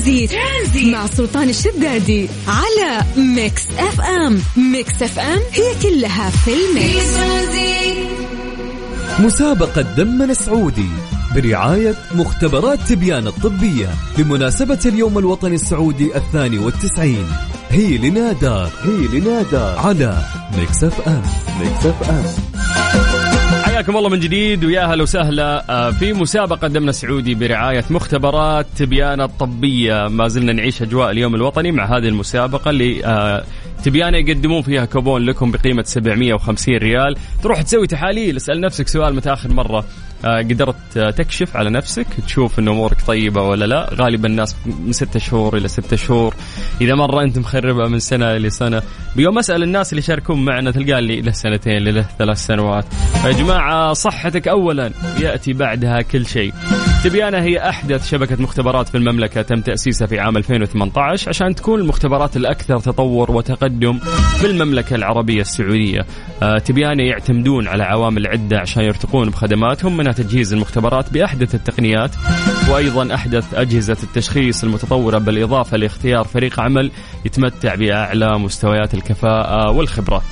[0.00, 0.94] ترانزيت, ترانزيت.
[0.94, 4.42] مع سلطان الشدادي على Mix FM.
[4.56, 7.16] Mix FM هي كلها في ال mix.
[9.18, 10.88] مسابقة دمنا السعودي
[11.34, 17.26] برعاية مختبرات تبيان الطبية بمناسبة اليوم الوطني السعودي الثاني والتسعين.
[17.70, 20.24] هي لنا دار هي لنا دار على
[20.58, 21.22] Mix FM.
[21.60, 22.49] Mix FM.
[23.80, 29.20] حياكم الله من جديد ويا أهلا وسهلا آه، في مسابقة دمنا السعودي برعاية مختبرات تبيان
[29.20, 30.08] الطبية.
[30.08, 33.44] ما زلنا نعيش أجواء اليوم الوطني مع هذه المسابقة اللي آه،
[33.84, 37.16] تبيانة يقدمون فيها كوبون لكم بقيمة 750 ريال.
[37.42, 39.14] تروح تسوي تحاليل اسأل نفسك سؤال
[39.54, 39.78] مرة.
[39.78, 39.84] آه،
[40.24, 43.90] قدرت تكشف على نفسك تشوف إن أمورك طيبة ولا لا.
[43.94, 46.34] غالبا الناس من ستة شهور إلى ستة شهور.
[46.80, 48.82] إذا مرة أنت مخربة من سنة لسنه
[49.16, 52.84] بيوم أسأل الناس اللي يشاركون معنا تلقى لي له سنتين له ثلاث سنوات.
[53.24, 56.52] يا جماعة صحتك اولا يأتي بعدها كل شيء.
[57.04, 62.36] تبيانة هي أحدث شبكة مختبرات في المملكة تم تأسيسها في عام 2018 عشان تكون المختبرات
[62.36, 63.98] الأكثر تطور وتقدم
[64.38, 66.06] في المملكة العربية السعودية.
[66.42, 72.10] آه، تبيانة يعتمدون على عوامل عدة عشان يرتقون بخدماتهم منها تجهيز المختبرات بأحدث التقنيات
[72.70, 76.90] وأيضا أحدث أجهزة التشخيص المتطورة بالإضافة لاختيار فريق عمل
[77.24, 80.22] يتمتع بأعلى مستويات الكفاءة والخبرة.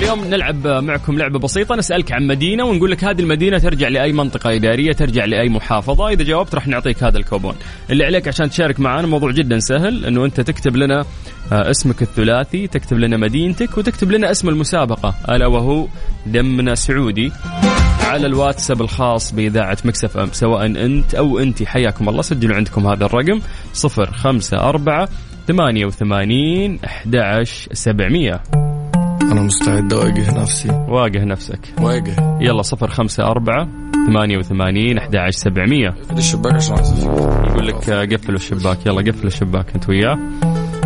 [0.00, 4.54] اليوم نلعب معكم لعبة بسيطة نسألك عن مدينة ونقول لك هذه المدينة ترجع لأي منطقة
[4.54, 7.54] إدارية ترجع لأي محافظة إذا جاوبت راح نعطيك هذا الكوبون.
[7.90, 11.04] اللي عليك عشان تشارك معنا موضوع جدا سهل أنه أنت تكتب لنا
[11.52, 15.86] آه، اسمك الثلاثي تكتب لنا مدينتك وتكتب لنا اسم المسابقة ألا وهو
[16.26, 17.32] دمنا سعودي
[18.04, 23.04] على الواتساب الخاص بإذاعة مكسف أم سواء أنت أو أنت حياكم الله سجلوا عندكم هذا
[23.04, 23.40] الرقم
[23.84, 25.08] 054
[25.46, 28.69] 88 11700
[29.30, 30.68] أنا مستعد أواجه نفسي.
[30.88, 31.60] واجه نفسك.
[31.80, 32.38] وأجه.
[32.40, 33.68] يلا صفر خمسة أربعة
[34.06, 35.88] ثمانية وثمانين أحد سبعمية.
[35.88, 36.76] اقفل الشباك عشان
[37.46, 38.86] يقول لك قفل الشباك.
[38.86, 40.18] يلا قفل الشباك أنت وياه.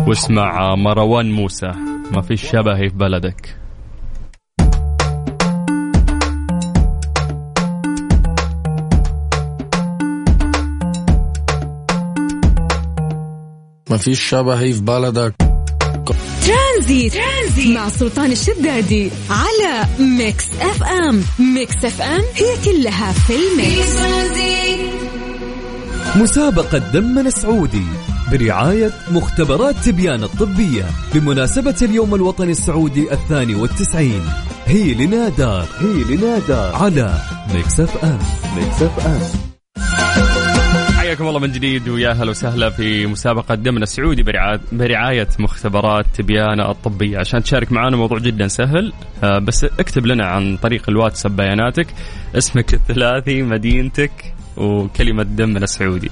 [0.07, 1.71] واسمع مروان موسى.
[2.11, 3.55] ما في شبهي في بلدك.
[13.89, 15.54] ما فيش شبهي في بلدك.
[16.13, 17.77] ترانزيت, ترانزيت.
[17.77, 21.23] مع سلطان الشدادي على Mix FM.
[21.39, 23.95] Mix FM هي كلها في ال mix.
[26.15, 27.85] مسابقة دمنا السعودي
[28.31, 34.21] برعاية مختبرات تبيان الطبية بمناسبة اليوم الوطني السعودي الثاني والتسعين.
[34.65, 37.21] هي لنا دار هي لنا دار على
[37.53, 38.19] Mix FM.
[38.55, 39.44] Mix FM.
[41.15, 44.23] حياكم الله من جديد ويا أهلا وسهلا في مسابقة دمنا السعودي
[44.71, 47.17] برعاية, مختبرات تبيان الطبية.
[47.17, 48.93] عشان تشارك معنا موضوع جدا سهل
[49.23, 51.87] آه، بس اكتب لنا عن طريق الواتساب بياناتك.
[52.37, 54.11] اسمك الثلاثي مدينتك
[54.57, 56.11] وكلمة دمنا السعودي.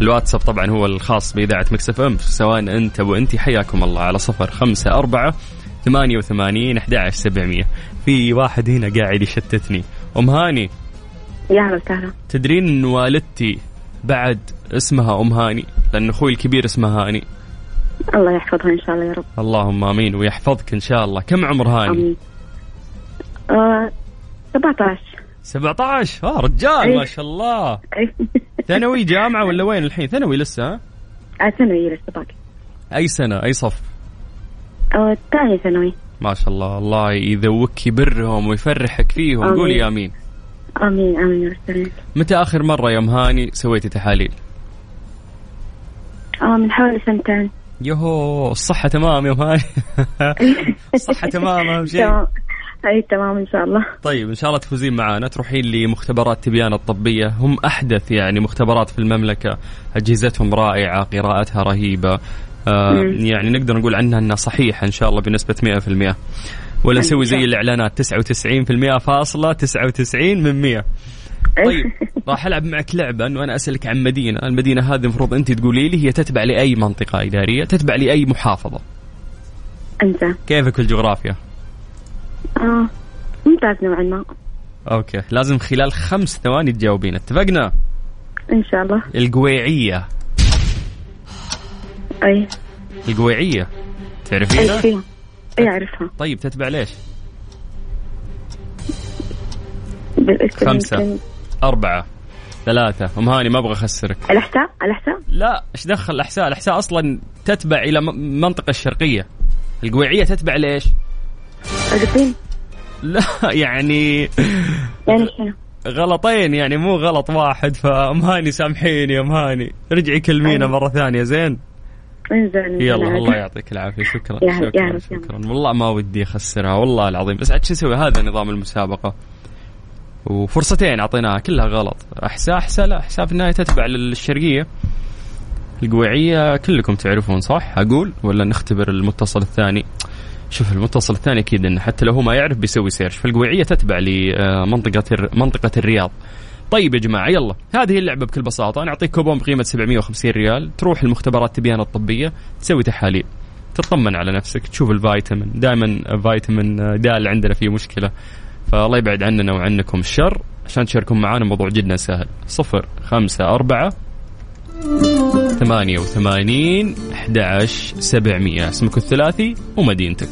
[0.00, 3.36] الواتساب طبعا هو الخاص بإذاعة Mix FM سواء أنت وأنت.
[3.36, 4.00] حياكم الله.
[4.00, 5.34] على صفر خمسة أربعة
[5.84, 7.64] ثمانية وثمانين أحد سبعمية.
[8.04, 9.84] في واحد هنا قاعد يشتتني.
[10.16, 10.70] أم هاني.
[11.50, 12.12] يا هلا وسهلا.
[12.28, 13.58] تدرين ان والدتي
[14.04, 14.38] بعد
[14.72, 17.24] اسمها أم هاني لأن أخوي الكبير اسمه هاني.
[18.14, 19.24] الله يحفظها إن شاء الله يا رب.
[19.38, 21.20] اللهم آمين ويحفظك إن شاء الله.
[21.20, 22.16] كم عمر هاني؟ آمين.
[23.50, 23.90] آه
[24.54, 25.00] 17
[25.42, 26.96] 17 آه رجال.
[26.96, 27.78] ما شاء الله.
[28.66, 30.80] ثانوي جامعة ولا وين الحين؟ ثانوي لسه ها؟
[31.40, 32.34] آه، ثانوي لسه باقي.
[32.94, 33.80] أي سنة أي صف؟
[34.94, 35.94] آه، ثاني ثانوي.
[36.20, 36.78] ما شاء الله.
[36.78, 39.44] الله يرزقك برهم ويفرحك فيهم.
[39.44, 40.12] قولي آمين.
[40.82, 41.86] آمين آمين رب
[42.16, 44.32] متى آخر مرة يا ام هاني سويتي تحاليل؟
[46.42, 47.50] آه من حوالي سنتين.
[47.80, 49.62] يهو الصحة تمام يا ام هاني.
[50.94, 52.00] الصحة تمام أهم شيء.
[52.00, 52.26] تمام.
[52.86, 53.86] أي تمام إن شاء الله.
[54.02, 57.28] طيب إن شاء الله تفوزين معنا تروحين لمختبرات تبيان الطبية.
[57.28, 59.58] هم أحدث يعني مختبرات في المملكة.
[59.96, 62.18] أجهزتهم رائعة قراءتها رهيبة.
[62.68, 62.94] آه.
[63.16, 66.14] يعني نقدر نقول عنها إنها صحيحة إن شاء الله بنسبة 100%
[66.84, 70.84] ولا نسوي زي الإعلانات 99% فاصلة 99 من 100
[71.64, 71.92] طيب
[72.28, 76.04] راح ألعب معك لعبة انه أنا أسألك عن مدينة، المدينة هذه المفروض أنت تقولي لي
[76.06, 78.80] هي تتبع لأي منطقة إدارية، تتبع لأي محافظة،
[80.02, 80.24] أنت.
[80.46, 81.36] كيفك في الجغرافيا؟
[82.56, 82.88] آه
[83.46, 84.24] ممتاز نوعا ما.
[84.90, 87.72] أوكي، لازم خلال خمس ثواني تجاوبين، اتفقنا؟
[88.52, 89.02] إن شاء الله.
[89.14, 90.08] القويعية،
[92.22, 92.48] أي.
[93.08, 93.68] القويعية.
[94.30, 95.02] تعرفينها؟
[95.58, 96.88] اي اعرفها طيب تتبع ليش؟
[100.56, 101.18] خمسة.
[101.62, 102.06] أربعة.
[102.66, 103.10] ثلاثة.
[103.18, 104.16] أم هاني ما أبغى أخسرك.
[104.30, 109.26] الأحساء؟ الأحساء؟ لا إيش دخل الأحساء؟ الأحساء أصلا تتبع إلى م- المنطقة الشرقية.
[109.84, 110.84] القويعية تتبع ليش؟
[111.92, 112.34] القصيم
[113.02, 114.20] لا يعني
[115.08, 115.52] يعني شنو؟
[115.88, 119.74] غلطين يعني مو غلط واحد فأم هاني سامحيني يا أم هاني.
[119.92, 121.58] رجعي كلمينا مرة ثانية زين؟
[122.32, 124.02] انزين يلا الله يعطيك العافية.
[124.02, 125.18] شكرا يا هلا- يا شكرا.
[125.18, 127.36] شكرا والله ما ودي أخسرها والله العظيم.
[127.36, 129.14] بس عاد شو أسوي هذا نظام المسابقة.
[130.26, 131.96] وفرصتين أعطيناها كلها غلط.
[132.24, 134.66] احساء احساء لا احساء في النهاية تتبع للشرقية.
[135.82, 139.84] القويعية كلكم تعرفون صح؟ أقول ولا نختبر المتصل الثاني؟
[140.50, 145.28] شوف المتصل الثاني أكيد إنه حتى لو هو ما يعرف بيسوي search فالقويعية تتبع لمنطقة
[145.32, 146.10] منطقة الرياض.
[146.70, 147.54] طيب يا جماعة يلا.
[147.74, 153.24] هذه اللعبة بكل بساطة نعطيك كوبون بقيمة 750 ريال تروح المختبرات تبيان الطبية تسوي تحاليل.
[153.74, 155.52] تطمن على نفسك تشوف الفيتامين.
[155.54, 158.10] دائما فيتامين د اللي عندنا فيه مشكلة.
[158.72, 160.42] فالله يبعد عننا وعنكم الشر.
[160.66, 162.26] عشان تشاركون معنا موضوع جدا سهل.
[162.46, 163.92] صفر خمسة أربعة
[165.58, 167.38] ثمانية وثمانين أحد
[167.98, 168.68] سبعمية.
[168.68, 170.28] اسمك الثلاثي ومدينتك.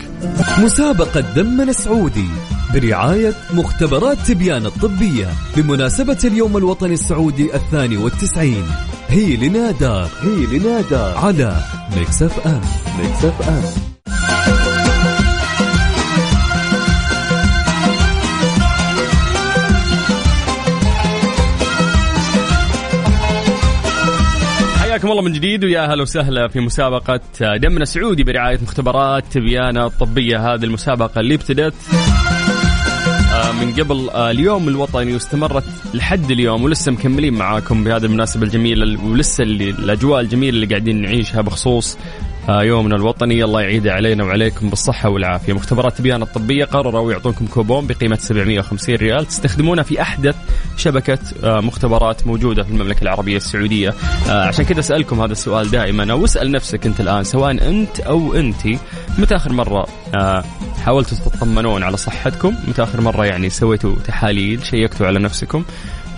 [0.62, 2.29] مسابقة دمنا السعودي.
[2.74, 8.64] برعاية مختبرات تبيان الطبية بمناسبة اليوم الوطني السعودي الثاني والتسعين.
[9.08, 11.56] هي لنادار هي لنا دار على
[11.96, 12.60] Mix FM
[12.98, 13.92] Mix FM
[24.80, 27.20] حياكم الله من جديد ويا أهلا وسهلا في مسابقة
[27.56, 30.54] دمنا سعودي برعاية مختبرات تبيانة الطبية.
[30.54, 31.74] هذه المسابقة اللي ابتدت
[33.60, 35.64] من قبل آه، اليوم الوطني واستمرت
[35.94, 41.40] لحد اليوم ولسه مكملين معاكم بهذه المناسبة الجميلة ولسه اللي الأجواء الجميلة اللي قاعدين نعيشها
[41.40, 41.99] بخصوص
[42.48, 43.44] يومنا الوطني.
[43.44, 45.52] الله يعيده علينا وعليكم بالصحة والعافية.
[45.52, 49.26] مختبرات تبيان الطبية قرروا يعطونكم كوبون بقيمة 750 ريال.
[49.26, 50.36] تستخدمونه في أحدث
[50.76, 53.94] شبكة آه، مختبرات موجودة في المملكة العربية السعودية.
[54.28, 56.12] آه، عشان كذا أسألكم هذا السؤال دائما.
[56.12, 58.66] أو اسأل نفسك أنت الآن سواء أنت أو أنت
[59.18, 60.44] متى آخر مرة آه،
[60.84, 65.64] حاولتوا تطمنون على صحتكم؟ متى آخر مرة يعني سويتوا تحاليل شيكتوا على نفسكم؟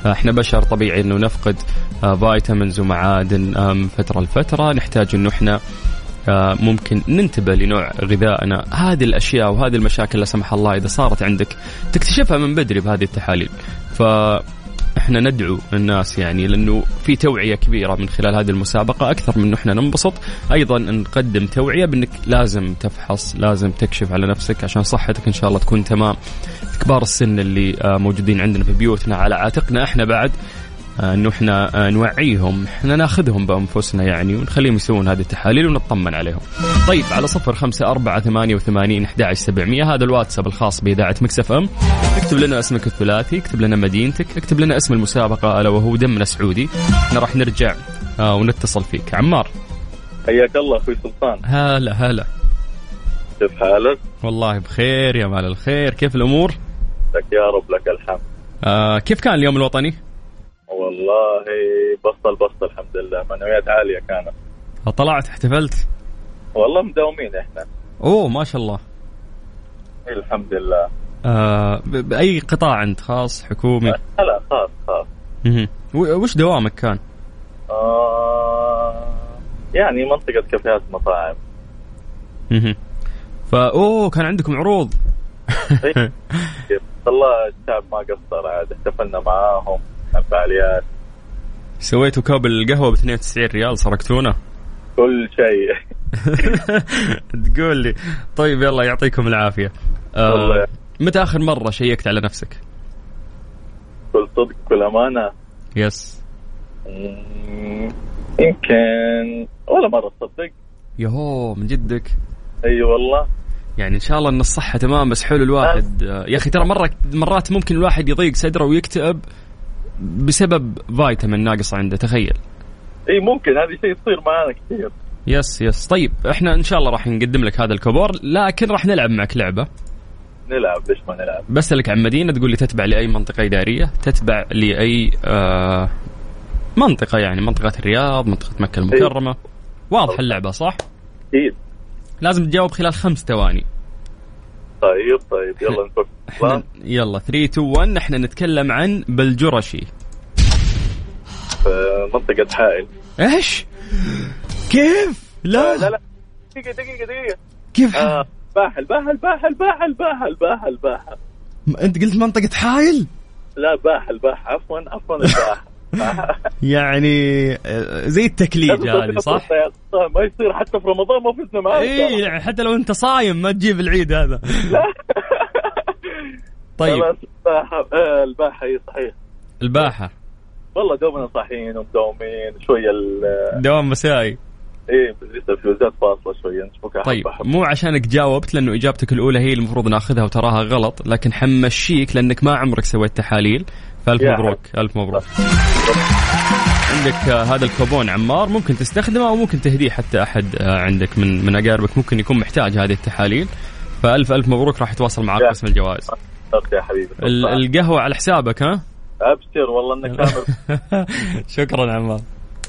[0.06, 1.56] آه، إحنا بشر طبيعي إنه نفقد
[2.04, 4.72] آه، فيتامينز ومعادن آه، من فترة لفترة.
[4.72, 5.60] نحتاج إنه إحنا آه،
[6.60, 8.64] ممكن ننتبه لنوع غذائنا.
[8.74, 11.56] هذه الأشياء وهذه المشاكل لا سمح الله إذا صارت عندك
[11.92, 13.50] تكتشفها من بدري بهذه التحاليل.
[13.94, 14.02] ف
[14.98, 19.74] إحنا ندعو الناس يعني لأنه في توعية كبيرة من خلال هذه المسابقة أكثر من إحنا
[19.74, 20.12] ننبسط.
[20.52, 25.58] أيضا نقدم توعية بأنك لازم تفحص لازم تكشف على نفسك عشان صحتك إن شاء الله
[25.60, 26.14] تكون تمام.
[26.80, 29.84] كبار السن اللي آه، موجودين عندنا في بيوتنا على عاتقنا.
[29.84, 30.30] إحنا بعد
[31.00, 36.40] إنه إحنا آه، نوعيهم إحنا ناخذهم بأنفسنا يعني ونخليهم يسوون هذه التحاليل ونطمن عليهم.
[36.88, 41.68] طيب على صفر خمسة أربعة ثمانية وثمانين أحد سبعمية هذا الواتساب الخاص بإذاعة مكسف أم.
[42.16, 46.68] اكتب لنا اسمك الثلاثي اكتب لنا مدينتك اكتب لنا اسم المسابقة ألا وهو دمنا سعودي.
[47.08, 47.74] إحنا راح نرجع
[48.20, 49.14] آه ونتصل فيك.
[49.14, 49.48] عمار.
[50.26, 51.38] حياك الله أخوي سلطان.
[51.44, 52.24] هلا هلا.
[53.40, 55.94] كيف حالك؟ والله بخير يا مال الخير.
[55.94, 56.50] كيف الأمور؟
[57.14, 58.20] لك يا رب لك الحمد.
[58.64, 59.94] آه كيف كان اليوم الوطني؟
[60.78, 61.44] والله
[62.04, 63.24] بسطل بسطل الحمد لله.
[63.30, 64.34] معنويات عالية كانت.
[64.96, 65.88] طلعت احتفلت؟
[66.54, 67.66] والله مداومين إحنا.
[68.04, 68.78] أوه ما شاء الله.
[70.08, 70.88] الحمد لله.
[71.26, 75.06] آه ب- بأي قطاع أنت؟ خاص حكومي؟ لا لا خاص خاص.
[75.94, 76.98] وش دوامك كان؟
[77.70, 79.14] آه
[79.74, 81.34] يعني منطقة كافيهات مطاعم.
[83.52, 84.94] فا أوه كان عندكم عروض.
[85.84, 85.94] إيه.
[87.06, 89.78] والله الشعب ما قصر عاد احتفلنا معاهم.
[90.16, 90.84] الفعاليات.
[91.78, 94.34] سويتوا كوب القهوة ب 92 ريال سرقتونا.
[94.96, 95.94] كل شيء.
[97.54, 97.94] تقول لي.
[98.36, 99.72] طيب يلا يعطيكم العافية.
[100.16, 100.66] آه
[101.00, 102.60] متى آخر مرة شيكت على نفسك؟
[104.12, 105.30] كل صدق كل أمانة.
[105.76, 106.22] يس.
[108.38, 110.50] يمكن ولا مرة تصدق.
[110.98, 112.10] يهو من جدك.
[112.64, 113.26] أي والله.
[113.78, 116.02] يعني إن شاء الله إن الصحة تمام بس حلو الواحد.
[116.02, 119.20] آه، يا أخي ترى مرة مرات ممكن الواحد يضيق صدره ويكتئب.
[120.00, 122.34] بسبب فيتامين ناقص عنده تخيل.
[123.10, 123.50] إي ممكن.
[123.50, 124.90] هذه شيء يصير معنا كثير.
[125.26, 125.86] yes yes.
[125.86, 129.66] طيب إحنا إن شاء الله راح نقدم لك هذا الكوبون لكن راح نلعب معك لعبة.
[130.50, 135.10] نلعب ليش ما نلعب؟ بسألك عن مدينة تقول لي تتبع لأي منطقة إدارية؟ تتبع لأي
[135.24, 135.90] آه
[136.76, 139.36] منطقة يعني منطقة الرياض منطقة مكة المكرمة؟
[139.90, 140.76] واضح اللعبة صح؟
[141.28, 141.54] أكيد
[142.20, 143.64] لازم تجاوب خلال خمس ثواني.
[144.84, 146.06] طيب طيب يلا نفك.
[146.28, 149.86] إحنا يلا 3 2 1 إحنا نتكلم عن بلجرشي
[151.62, 152.86] في منطقة حائل.
[153.20, 153.66] إيش؟
[154.70, 155.76] كيف؟ لا.
[155.76, 156.00] لا لا.
[156.56, 157.38] دقيقة دقيقة دقيقة.
[157.74, 158.26] كيف؟ آه
[158.56, 161.16] باحل باحل باحل باحل باحل باحل باحل.
[161.82, 163.06] أنت قلت منطقة حايل؟
[163.56, 164.46] لا باحل باحل.
[164.46, 165.73] عفوا عفوا الباحل
[166.76, 169.48] يعني آه، زي التكليج هذه صح؟
[170.14, 173.52] ما يصير حتى في رمضان ما فزنا معاه اي يعني حتى لو أنت صايم ما
[173.52, 174.40] تجيب العيد هذا.
[176.78, 177.02] طيب.
[177.02, 177.16] خلاص
[178.22, 179.14] الباحة آه، اي صحيح.
[179.62, 180.10] الباحة.
[180.74, 184.38] والله دوبنا صاحيين ومداومين شوية ال دوام مسائي.
[184.90, 190.24] إيه لسه فاصلة شوية نشوفك طيب مو عشانك جاوبت لأنه إجابتك الأولى هي المفروض ناخذها
[190.24, 193.64] وتراها غلط لكن حمشيك لأنك ما عمرك سويت تحاليل.
[194.06, 195.22] فألف مبروك ألف مبروك.
[196.98, 201.44] عندك آه، هذا الكوبون عمار ممكن تستخدمه أو ممكن تهديه حتى أحد آه، عندك من
[201.46, 203.48] من أقاربك ممكن يكون محتاج هذه التحاليل.
[204.02, 205.42] فألف ألف مبروك راح يتواصل معك.
[205.42, 206.10] قسم الجوائز.
[206.72, 208.80] يا حبيبي ال- القهوة على حسابك ها؟
[209.22, 210.16] أبشر والله إنك
[210.90, 211.06] كامل
[211.48, 212.20] شكرا عمار.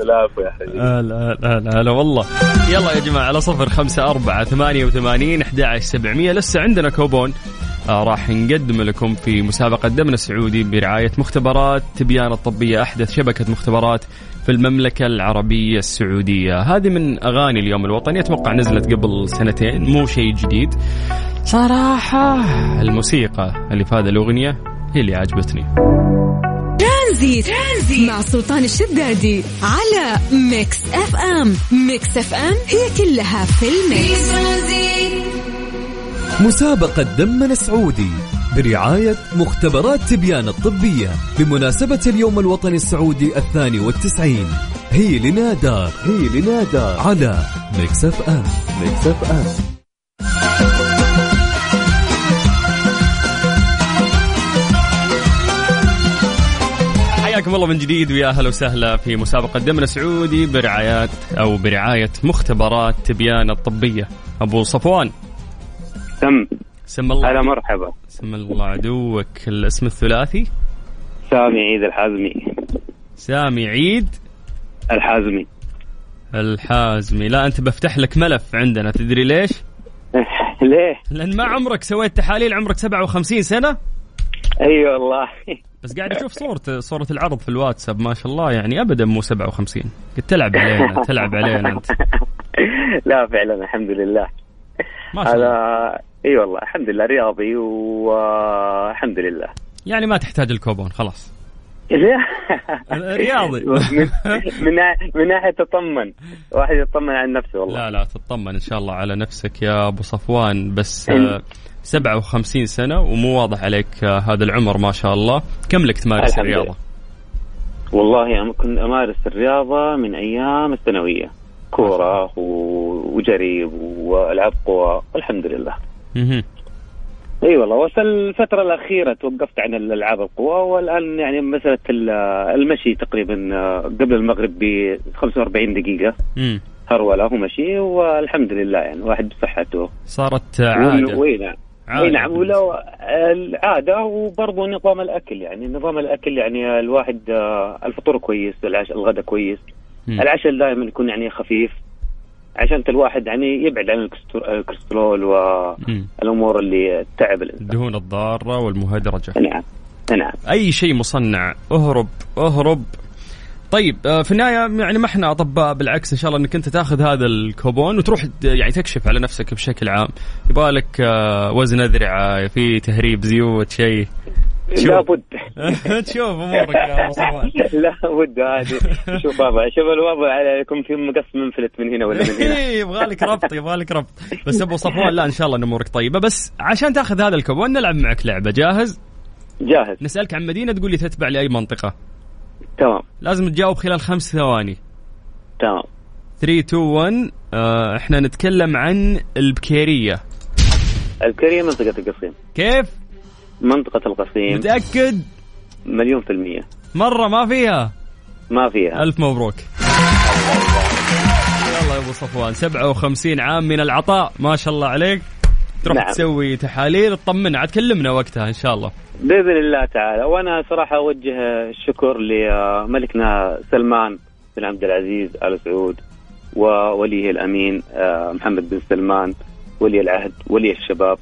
[0.01, 0.80] العفو يا حبيبي.
[0.80, 2.25] هلا هلا هلا والله.
[2.70, 7.34] يلا يا جماعة على صفر خمسة أربعة ثمانية وثمانين أحد سبعمية لسه عندنا كوبون.
[7.89, 14.06] راح نقدم لكم في مسابقة دمنا السعودي برعاية مختبرات تبيان الطبية أحدث شبكة مختبرات
[14.46, 16.62] في المملكة العربية السعودية.
[16.62, 20.70] هذه من أغاني اليوم الوطني أتوقع نزلت قبل سنتين مو شيء جديد.
[21.44, 22.42] صراحة
[22.82, 24.58] الموسيقى اللي في هذه الأغنية
[24.96, 25.65] هي اللي عجبتني.
[26.80, 27.46] Transit.
[27.46, 30.20] Transit مع سلطان الشدادي على
[30.51, 31.54] Mix FM.
[31.88, 35.35] Mix FM هي كلها في ال mix.
[36.42, 38.10] مسابقة دمنا السعودي
[38.56, 44.48] برعاية مختبرات تبيان الطبية بمناسبة اليوم الوطني السعودي الثاني والتسعين.
[44.92, 47.39] هي لنا دار هي لنا دار على
[47.80, 48.44] Mix FM
[48.82, 49.46] Mix FM
[57.24, 62.96] حياكم الله من جديد ويا أهلا وسهلا في مسابقة دمنا سعودي برعايات أو برعاية مختبرات
[63.06, 64.08] تبيان الطبية.
[64.42, 65.12] أبو صفوان
[66.25, 66.48] تم
[66.86, 67.91] سم الله هلا مرحبا.
[68.08, 69.27] سم الله عدوك.
[69.48, 70.44] الاسم الثلاثي؟
[71.29, 72.34] سامي عيد الحازمي.
[73.15, 74.10] سامي عيد
[74.91, 75.48] الحازمي.
[76.36, 77.27] الحازمي.
[77.27, 78.91] لا أنت بفتح لك ملف عندنا.
[78.91, 79.50] تدري ليش؟
[80.72, 83.77] ليه؟ لأن ما عمرك سويت تحاليل عمرك 57 سنة.
[84.62, 85.29] أي أيوة والله.
[85.84, 88.00] بس قاعد أشوف صورة صورة العرض في الواتساب.
[88.00, 89.84] ما شاء الله يعني ابدا مو 57
[90.17, 91.86] قلت تلعب علينا تلعب علينا أنت.
[93.05, 94.27] لا فعلا الحمد لله.
[95.13, 96.14] ما شاء الله.
[96.25, 99.48] إي والله الحمد لله رياضي والحمد لله.
[99.86, 101.36] يعني ما تحتاج الكوبون خلاص.
[102.94, 103.65] رياضي.
[103.96, 104.10] من
[104.62, 106.13] من, نا- من ناحية تطمن.
[106.51, 107.75] واحد يطمن عن نفسه والله.
[107.79, 110.75] لا لا تطمن إن شاء الله على نفسك يا أبو صفوان.
[110.75, 111.41] بس إن- آه،
[111.84, 115.41] 57 سنة ومو واضح عليك آه، هذا العمر ما شاء الله.
[115.70, 116.46] كم لك تمارس الحمد.
[116.46, 116.75] الرياضة؟
[117.94, 121.32] والله أنا كنت أمارس الرياضة من أيام الثانوية.
[121.72, 123.63] كورة وجري
[124.00, 125.01] وألعاب قوى.
[125.13, 125.75] والحمد لله.
[127.43, 132.10] اي والله بس الفترة الأخيرة توقفت عن الألعاب القوى والآن يعني مسألة ال-
[132.62, 136.13] المشي تقريبا آه، قبل المغرب ب 45 دقيقة.
[136.38, 136.62] مم.
[136.88, 139.89] هرولة ومشي والحمد لله يعني واحد بصحته.
[140.05, 141.24] صارت آه، عادة.
[141.24, 141.55] اي نعم.
[142.12, 142.74] نعم ولو
[143.31, 149.60] العادة وبرضه نظام الأكل يعني نظام الأكل يعني الواحد آه، الفطور كويس العشاء الغداء كويس.
[150.22, 151.72] العشاء دائما يكون يعني خفيف.
[152.56, 155.20] عشان الواحد يعني يبعد عن الكوليسترول
[155.88, 156.08] مم.
[156.20, 159.64] والأمور اللي تعب الإنسان الدهون الضارة والمهدرجة نعم
[160.18, 162.08] نعم أي شيء مصنع اهرب
[162.38, 162.84] اهرب
[163.72, 167.02] طيب آه، في النهاية يعني ما إحنا أطباء بالعكس إن شاء الله أنك أنت تاخذ
[167.02, 170.08] هذا الكوبون وتروح يعني تكشف على نفسك بشكل عام
[170.50, 174.08] يبغى لك آه، وزن أذرعة في تهريب زيوت شيء.
[174.69, 175.22] لابد
[176.05, 178.67] تشوف أمورك يا صفوان لابد هذه
[179.22, 183.05] شوف بابا شوف الوضع عليكم في مقص منفلت من هنا ولا من هنا؟ إيه، يبغى
[183.05, 184.10] لك ربط يبغى لك ربط.
[184.48, 186.19] بس أبو صفوان لا إن شاء الله أمورك طيبة.
[186.19, 189.00] بس عشان تأخذ هذا الكوبون نلعب معك لعبة جاهز؟
[189.62, 189.98] جاهز.
[190.01, 191.93] نسألك عن مدينة تقول لي تتبع لأي منطقة.
[192.77, 193.01] تمام.
[193.22, 194.77] لازم تجاوب خلال خمس ثواني.
[195.60, 195.84] تمام.
[196.39, 200.19] 3 2 1 آه إحنا نتكلم عن البكيرية.
[201.25, 202.34] الكريم منطقة القصيم.
[202.55, 203.05] كيف؟
[203.62, 204.58] منطقة القصيم.
[204.58, 205.22] متأكد؟
[205.86, 206.62] مليون في المية.
[206.96, 207.92] مرة ما فيها؟
[208.52, 209.04] ما فيها.
[209.04, 209.54] ألف مبروك.
[211.68, 214.32] يلا يا أبو صفوان 57 عام من العطاء.
[214.40, 215.22] ما شاء الله عليك.
[215.84, 216.08] تروح نعم.
[216.08, 218.92] تسوي تحاليل تطمنا عاد كلمنا وقتها إن شاء الله.
[219.22, 220.24] بإذن الله تعالى.
[220.24, 224.18] وأنا صراحة أوجه الشكر لملكنا سلمان
[224.58, 226.02] بن عبد العزيز آل سعود
[226.56, 229.34] ووليه الأمين آه، محمد بن سلمان
[229.80, 231.18] ولي العهد ولي الشباب.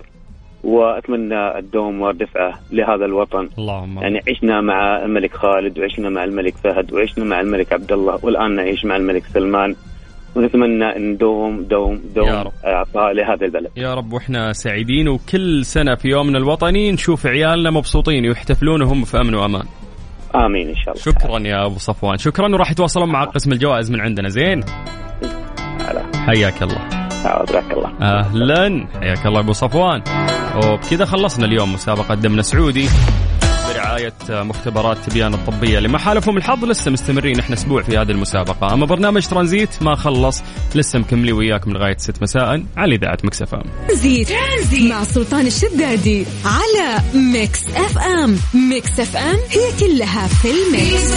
[0.64, 6.94] وأتمنى الدوم والرفعة لهذا الوطن اللهم يعني عشنا مع الملك خالد وعشنا مع الملك فهد
[6.94, 9.76] وعشنا مع الملك عبد الله والآن نعيش مع الملك سلمان
[10.36, 12.52] ونتمنى إن دوم دوم دوم.
[12.66, 18.28] إعطاء لهذا البلد يا رب وإحنا سعيدين وكل سنة في يومنا الوطني نشوف عيالنا مبسوطين
[18.28, 19.64] ويحتفلون وهم في أمن وأمان.
[20.36, 24.02] آمين إن شاء الله شكرا يا أبو صفوان، شكرا وراح يتواصلون مع قسم الجوائز من
[24.02, 24.64] عندنا زين؟
[26.28, 26.90] حياك الله.
[27.24, 30.04] حياك الله أهلا حياك الله أبو صفوان.
[30.56, 32.90] وبكذا خلصنا اليوم مسابقة دمنا سعودي
[33.70, 38.74] برعاية مختبرات تبيان الطبية اللي ما حالفهم الحظ لسه مستمرين إحنا أسبوع في هذه المسابقة.
[38.74, 40.44] أما برنامج ترانزيت ما خلص
[40.76, 43.64] لسه مكملين وياكم لغاية 6 مساء على إذاعة Mix FM.
[43.88, 44.32] Transit
[44.92, 48.38] مع سلطان الشدادي على Mix FM.
[48.70, 51.14] Mix FM هي كلها في ال mix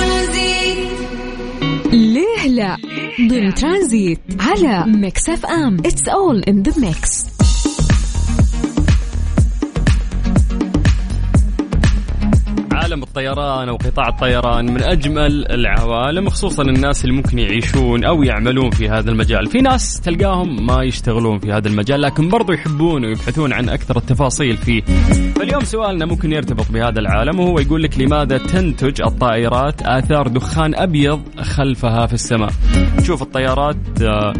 [1.93, 2.77] ليه لا؟
[3.29, 5.77] ضمن ترانزيت على Mix FM.
[5.87, 7.36] It's all in the mix
[12.97, 18.71] عالم الطيران أو قطاع الطيران من أجمل العوالم خصوصا الناس اللي ممكن يعيشون أو يعملون
[18.71, 23.53] في هذا المجال، في ناس تلقاهم ما يشتغلون في هذا المجال لكن برضو يحبون ويبحثون
[23.53, 24.83] عن أكثر التفاصيل فيه.
[25.37, 31.21] فاليوم سؤالنا ممكن يرتبط بهذا العالم وهو يقول لك لماذا تنتج الطائرات آثار دخان أبيض
[31.41, 32.51] خلفها في السماء؟
[32.99, 34.35] نشوف الطيارات آه،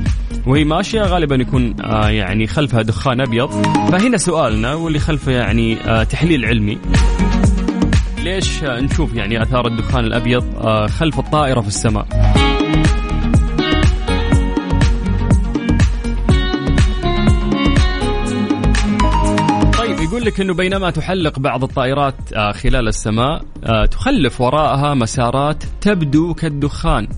[0.47, 3.51] وهي ماشية غالبا يكون آه، يعني خلفها دخان أبيض،
[3.91, 6.79] فهنا سؤالنا واللي خلفه يعني آه، تحليل علمي.
[8.27, 12.07] ليش نشوف يعني آثار الدخان الأبيض آه، خلف الطائرة في السماء؟
[19.79, 25.65] طيب يقول لك إنه بينما تحلق بعض الطائرات آه، خلال السماء آه، تخلف وراءها مسارات
[25.81, 27.09] تبدو كالدخان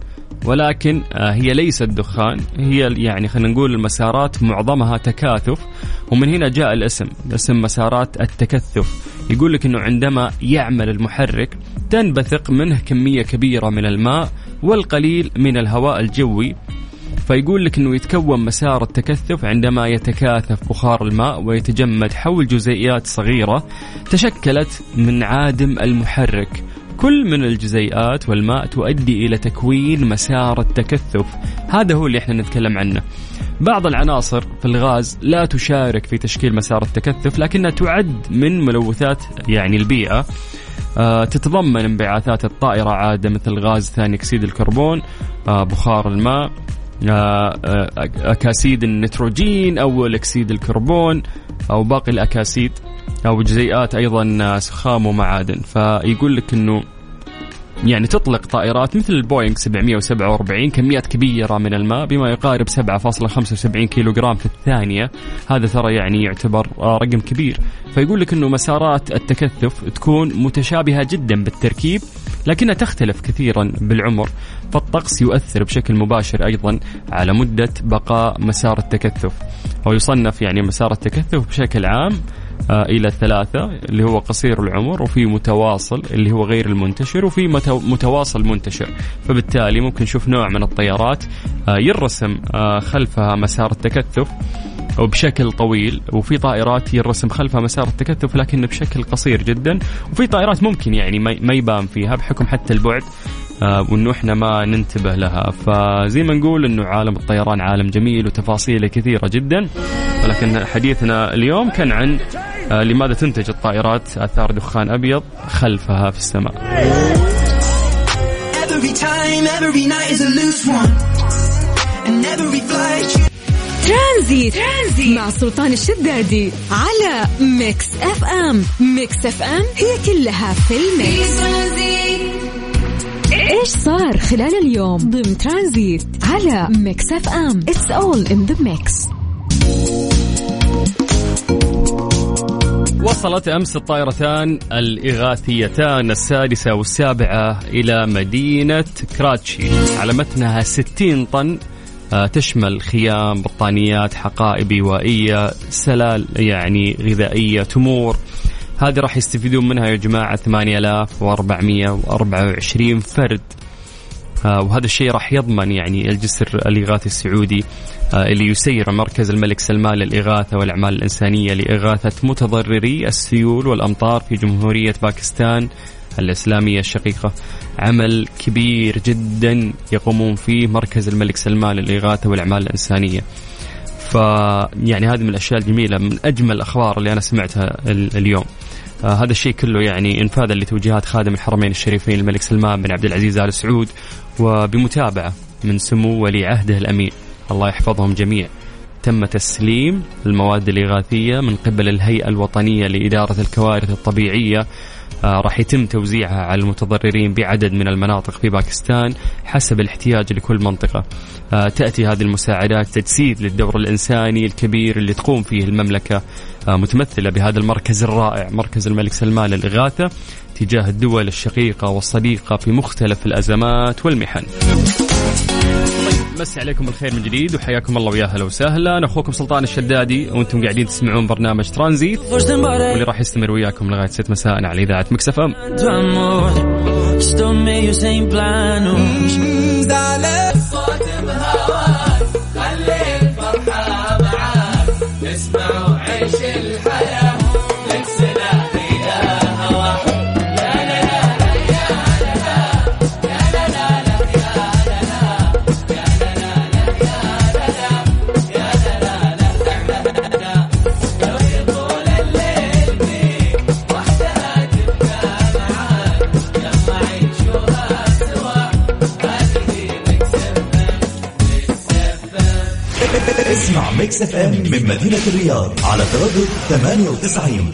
[0.45, 5.67] ولكن هي ليست دخان هي يعني خلينا نقول المسارات معظمها تكاثف
[6.13, 9.18] ومن هنا جاء الاسم اسم مسارات التكثف.
[9.31, 11.59] يقول لك إنه عندما يعمل المحرك
[11.91, 14.33] تنبثق منه كمية كبيرة من الماء
[14.63, 16.55] والقليل من الهواء الجوي.
[17.27, 23.67] فيقول لك إنه يتكون مسار التكثف عندما يتكاثف بخار الماء ويتجمد حول جزيئات صغيرة
[24.11, 26.65] تشكلت من عادم المحرك.
[26.99, 31.27] كل من الجزيئات والماء تؤدي إلى تكوين مسار التكثف.
[31.69, 33.03] هذا هو اللي إحنا نتكلم عنه.
[33.61, 39.77] بعض العناصر في الغاز لا تشارك في تشكيل مسار التكثف لكنها تعد من ملوثات يعني
[39.77, 40.25] البيئة.
[40.99, 45.03] آه، تتضمن انبعاثات الطائرة عادة مثل غاز ثاني أكسيد الكربون
[45.49, 46.51] آه، بخار الماء
[47.09, 47.59] آه،
[48.17, 51.23] أكاسيد النيتروجين أو الأكسيد الكربون
[51.71, 52.73] أو باقي الأكاسيد
[53.27, 55.61] أو جزيئات أيضا سخام ومعادن.
[55.61, 56.83] فيقول لك أنه
[57.85, 64.35] يعني تطلق طائرات مثل البوينغ 747 كميات كبيرة من الماء بما يقارب 7.75 كيلو جرام
[64.35, 65.11] في الثانية.
[65.49, 67.61] هذا ترى يعني يعتبر رقم كبير.
[67.95, 72.01] فيقول لك أنه مسارات التكثف تكون متشابهة جدا بالتركيب
[72.47, 74.29] لكنها تختلف كثيرا بالعمر.
[74.73, 76.81] فالطقس يؤثر بشكل مباشر أيضا
[77.13, 79.33] على مدة بقاء مسار التكثف.
[79.87, 82.13] ويصنف يعني مسار التكثف بشكل عام
[82.71, 88.89] إلى ثلاثة اللي هو قصير العمر وفي متواصل اللي هو غير المنتشر وفي متواصل منتشر.
[89.29, 91.25] فبالتالي ممكن نشوف نوع من الطيارات
[91.69, 94.29] آه، يرسم آه، خلفها مسار التكثف.
[94.99, 99.79] وبشكل طويل وفي طائرات يرسم خلفها مسار التكثف لكن بشكل قصير جدا.
[100.13, 103.03] وفي طائرات ممكن يعني ما يبان فيها بحكم حتى البعد
[103.63, 105.51] آه وإنه إحنا ما ننتبه لها.
[105.51, 109.69] فزي ما نقول إنه عالم الطيران عالم جميل وتفاصيله كثيرة جدا.
[110.25, 112.19] ولكن حديثنا اليوم كان عن
[112.73, 116.55] آه لماذا تنتج الطائرات آثار دخان أبيض خلفها في السماء.
[118.79, 120.93] Every time, every night is a loose one.
[122.07, 123.28] And every flight
[123.89, 124.55] Transit.
[124.55, 125.17] Transit.
[125.19, 128.63] مع سلطان الشدادي على Mix FM.
[128.81, 131.41] Mix FM هي كلها في ال mix.
[133.33, 137.61] إيش صار خلال اليوم؟ ضمن ترانزيت على Mix FM.
[137.69, 138.93] It's all in the mix
[143.03, 148.85] وصلت أمس الطائرتان الإغاثيتان السادسة والسابعة إلى مدينة
[149.19, 151.59] كراتشي على متنها 60 طن
[152.33, 158.17] تشمل خيام بطانيات حقائب إيوائية سلال يعني غذائية تمور.
[158.79, 163.41] هذه راح يستفيدون منها يا جماعة 8424 فرد.
[164.45, 167.65] آه، وهذا الشيء راح يضمن يعني الجسر الإغاثي السعودي
[168.15, 174.95] آه، اللي يسير مركز الملك سلمان للإغاثة والأعمال الإنسانية لإغاثة متضرري السيول والأمطار في جمهورية
[175.03, 175.69] باكستان.
[176.19, 177.33] الإسلامية الشقيقة.
[177.79, 183.21] عمل كبير جدا يقومون فيه مركز الملك سلمان للإغاثة والأعمال الإنسانية.
[183.99, 184.15] ف
[184.85, 188.45] يعني هذه من الأشياء الجميلة من أجمل الأخبار اللي أنا سمعتها اليوم.
[189.05, 193.39] آه هذا الشيء كله يعني انفاذا لتوجيهات خادم الحرمين الشريفين الملك سلمان بن عبد العزيز
[193.39, 193.89] آل سعود
[194.41, 195.33] وبمتابعة
[195.65, 197.11] من سمو ولي عهده الأمين.
[197.51, 198.49] الله يحفظهم جميع.
[199.03, 204.67] تم تسليم المواد الإغاثية من قبل الهيئة الوطنية لإدارة الكوارث الطبيعية آه،
[205.25, 211.05] راح يتم توزيعها على المتضررين بعدد من المناطق في باكستان حسب الاحتياج لكل منطقة.
[211.53, 216.23] آه، تأتي هذه المساعدات تجسيد للدور الإنساني الكبير اللي تقوم فيه المملكة.
[216.69, 220.11] آه، متمثلة بهذا المركز الرائع مركز الملك سلمان للإغاثة
[220.55, 224.43] تجاه الدول الشقيقة والصديقة في مختلف الأزمات والمحن.
[226.41, 228.99] مسي عليكم بالخير من جديد وحياكم الله ويا أهلا وسهلا.
[228.99, 232.21] أنا أخوكم سلطان الشدادي وأنتم قاعدين تسمعون برنامج ترانزيت
[232.91, 235.55] واللي راح يستمر وياكم لغاية 6 مساء على إذاعة مكسف ام.
[274.19, 277.73] Mix FM من مدينة الرياض على تردد 98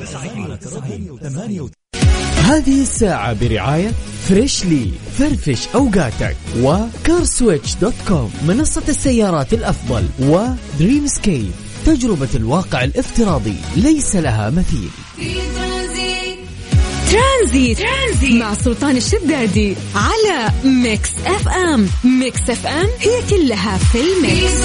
[2.44, 3.92] هذه الساعة برعاية
[4.28, 11.50] Freshly فرفش أوقاتك و CarSwitch dot com منصة السيارات الأفضل و Dreamscape
[11.86, 14.88] تجربة الواقع الافتراضي ليس لها مثيل.
[17.12, 17.78] Transit.
[17.78, 21.88] Transit مع سلطان الشدادي على Mix FM.
[22.04, 24.64] Mix FM هي كلها في ال mix.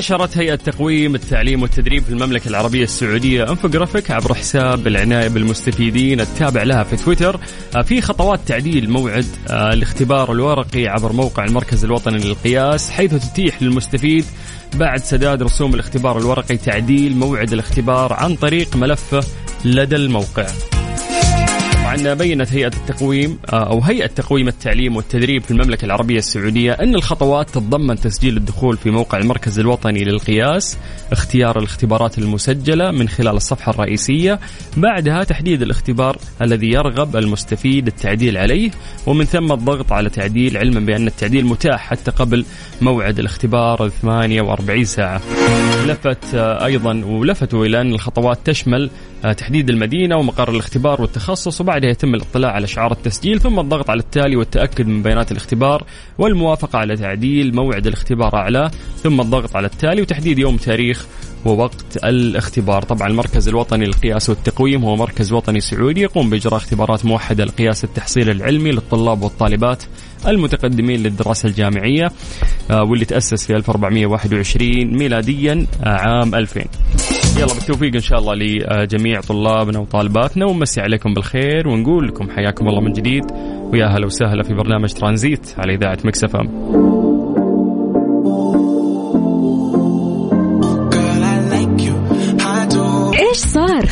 [0.00, 6.62] نشرت هيئة تقويم التعليم والتدريب في المملكة العربية السعودية انفوجرافيك عبر حساب العناية بالمستفيدين التابع
[6.62, 7.40] لها في تويتر
[7.76, 13.62] آه، في خطوات تعديل موعد آه، الاختبار الورقي عبر موقع المركز الوطني للقياس حيث تتيح
[13.62, 14.24] للمستفيد
[14.74, 19.20] بعد سداد رسوم الاختبار الورقي تعديل موعد الاختبار عن طريق ملفه
[19.64, 20.46] لدى الموقع.
[21.90, 26.94] طبعا بينت هيئة التقويم آه، أو هيئة تقويم التعليم والتدريب في المملكة العربية السعودية أن
[26.94, 30.78] الخطوات تتضمن تسجيل الدخول في موقع المركز الوطني للقياس
[31.12, 34.40] اختيار الاختبارات المسجلة من خلال الصفحة الرئيسية
[34.76, 38.70] بعدها تحديد الاختبار الذي يرغب المستفيد التعديل عليه
[39.06, 42.44] ومن ثم الضغط على تعديل علما بأن التعديل متاح حتى قبل
[42.80, 45.20] موعد الاختبار 48 ساعة.
[45.86, 48.90] لفت آه، أيضا ولفتوا إلى أن الخطوات تشمل
[49.22, 54.36] تحديد المدينة ومقر الاختبار والتخصص وبعدها يتم الاطلاع على شعار التسجيل ثم الضغط على التالي
[54.36, 55.84] والتأكد من بيانات الاختبار
[56.18, 61.06] والموافقة على تعديل موعد الاختبار أعلاه ثم الضغط على التالي وتحديد يوم تاريخ
[61.44, 62.82] ووقت الاختبار.
[62.82, 68.30] طبعا المركز الوطني للقياس والتقويم هو مركز وطني سعودي يقوم بإجراء اختبارات موحدة لقياس التحصيل
[68.30, 69.82] العلمي للطلاب والطالبات
[70.26, 72.10] المتقدمين للدراسة الجامعية
[72.70, 76.60] آه، واللي تأسس في 1421 ميلاديا آه، عام 2000
[77.36, 82.80] يلا بالتوفيق إن شاء الله لجميع طلابنا وطالباتنا ونمسي عليكم بالخير ونقول لكم حياكم الله
[82.80, 83.24] من جديد
[83.72, 86.36] ويا هلا وسهلا في برنامج ترانزيت على إذاعة مكسف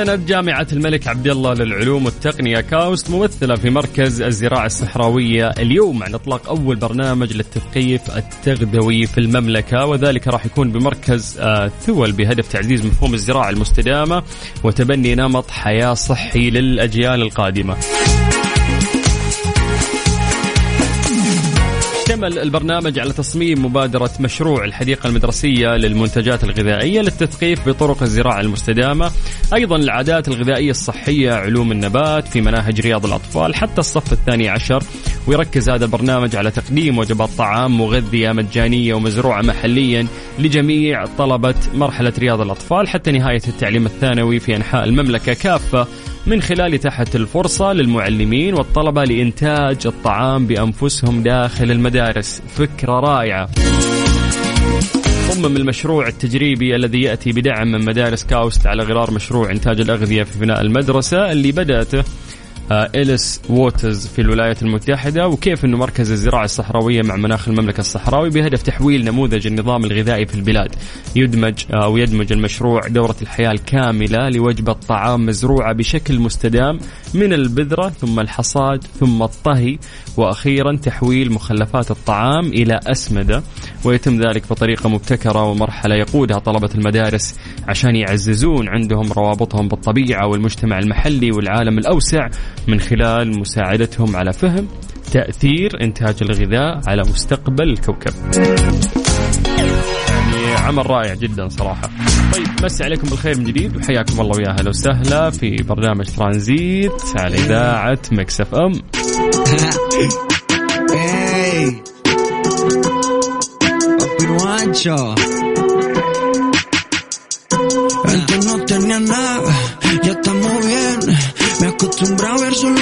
[0.00, 6.14] أعلنت جامعة الملك عبد الله للعلوم والتقنية KAUST ممثلة في مركز الزراعة الصحراوية اليوم عن
[6.14, 12.86] إطلاق أول برنامج للتثقيف التغذوي في المملكة وذلك راح يكون بمركز آه، ثول بهدف تعزيز
[12.86, 14.22] مفهوم الزراعة المستدامة
[14.64, 17.76] وتبني نمط حياة صحي للأجيال القادمة.
[22.20, 29.10] اشتمل البرنامج على تصميم مبادرة مشروع الحديقة المدرسية للمنتجات الغذائية للتثقيف بطرق الزراعة المستدامة
[29.54, 34.82] أيضا العادات الغذائية الصحية علوم النبات في مناهج رياض الأطفال حتى الصف الثاني عشر.
[35.26, 40.06] ويركز هذا البرنامج على تقديم وجبات طعام مغذية مجانية ومزروعة محليا
[40.38, 45.86] لجميع طلبة مرحلة رياض الأطفال حتى نهاية التعليم الثانوي في أنحاء المملكة كافة
[46.26, 52.42] من خلال إتاحة الفرصة للمعلمين والطلبة لإنتاج الطعام بأنفسهم داخل المدارس.
[52.56, 53.48] فكرة رائعة.
[55.28, 60.38] صمم المشروع التجريبي الذي يأتي بدعم من مدارس كاوست على غرار مشروع إنتاج الأغذية في
[60.38, 62.04] فناء المدرسة اللي بدأته
[62.72, 69.04] إليس ووترز في الولايات المتحدة وكيفه مركز الزراعة الصحراوية مع مناخ المملكة الصحراوي بهدف تحويل
[69.04, 70.74] نموذج النظام الغذائي في البلاد.
[71.16, 76.78] يدمج أو يدمج المشروع دورة الحياة الكاملة لوجبة طعام مزروعة بشكل مستدام
[77.14, 79.78] من البذرة ثم الحصاد ثم الطهي
[80.16, 83.42] وأخيرا تحويل مخلفات الطعام إلى أسمدة.
[83.84, 87.34] ويتم ذلك بطريقة مبتكرة ومرحلة يقودها طلبة المدارس
[87.68, 92.28] عشان يعززون عندهم روابطهم بالطبيعة والمجتمع المحلي والعالم الأوسع.
[92.68, 94.68] من خلال مساعدتهم على فهم
[95.12, 98.12] تأثير إنتاج الغذاء على مستقبل الكوكب.
[100.08, 101.90] يعني عمل رائع جدا صراحة.
[102.32, 107.34] طيب مسي عليكم بالخير من جديد وحياكم الله ويا أهلا وسهلا في برنامج ترانزيت على
[107.34, 108.72] إذاعة مكس اف ام.
[118.04, 118.46] Antes
[121.82, 122.80] Acostumbrado a ver solo